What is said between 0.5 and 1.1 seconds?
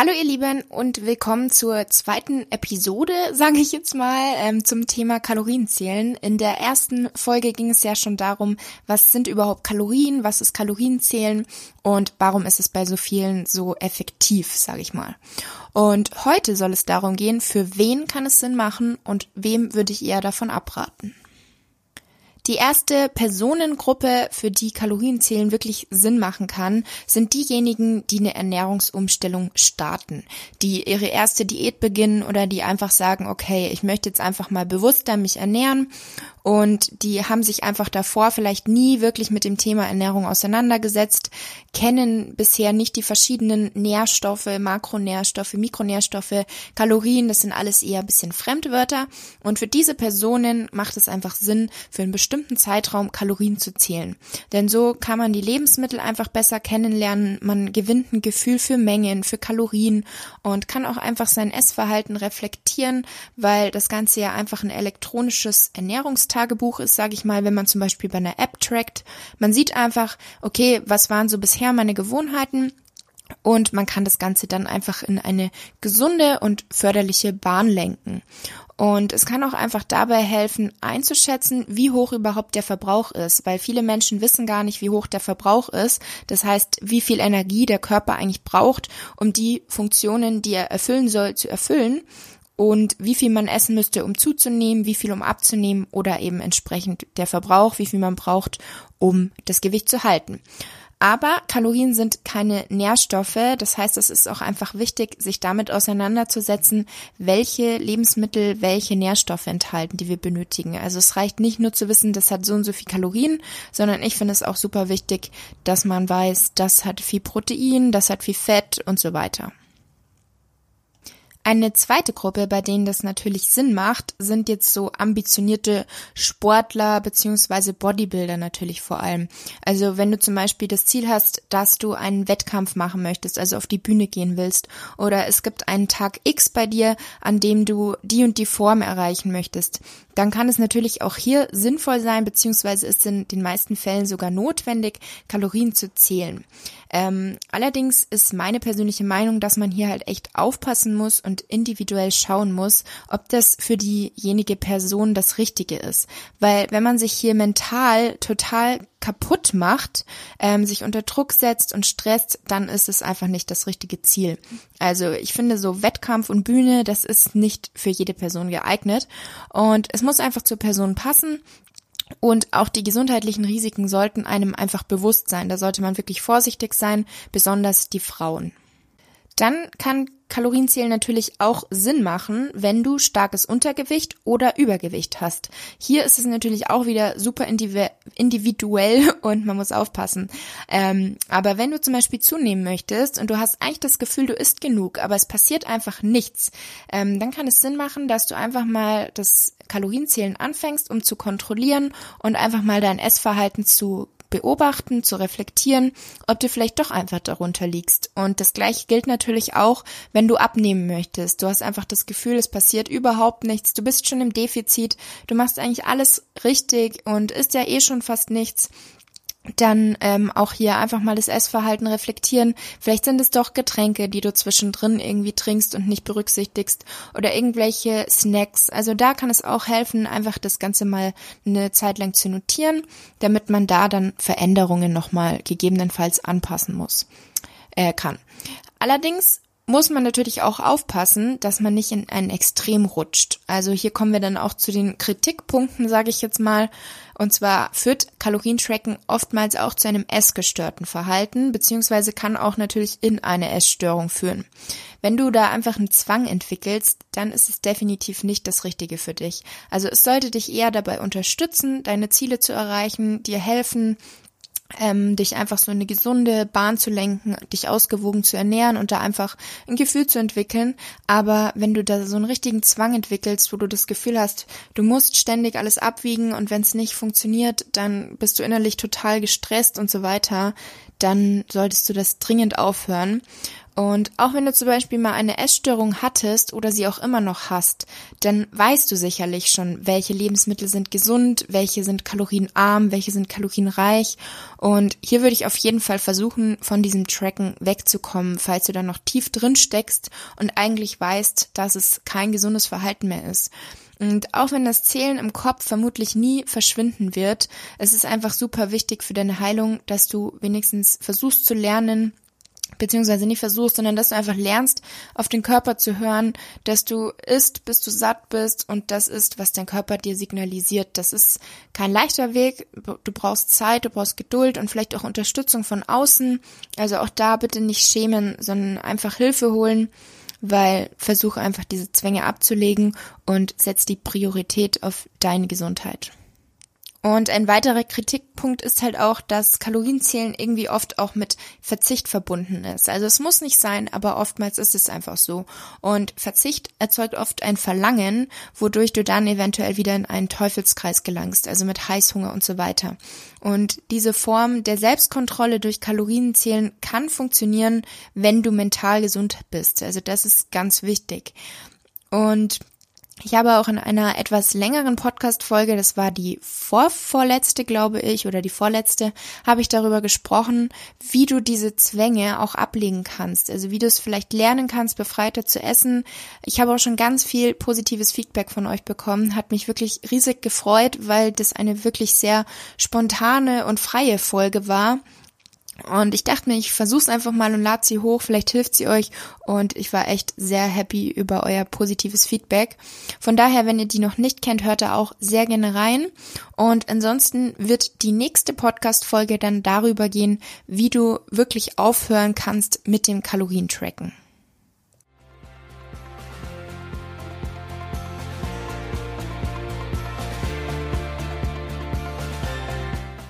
und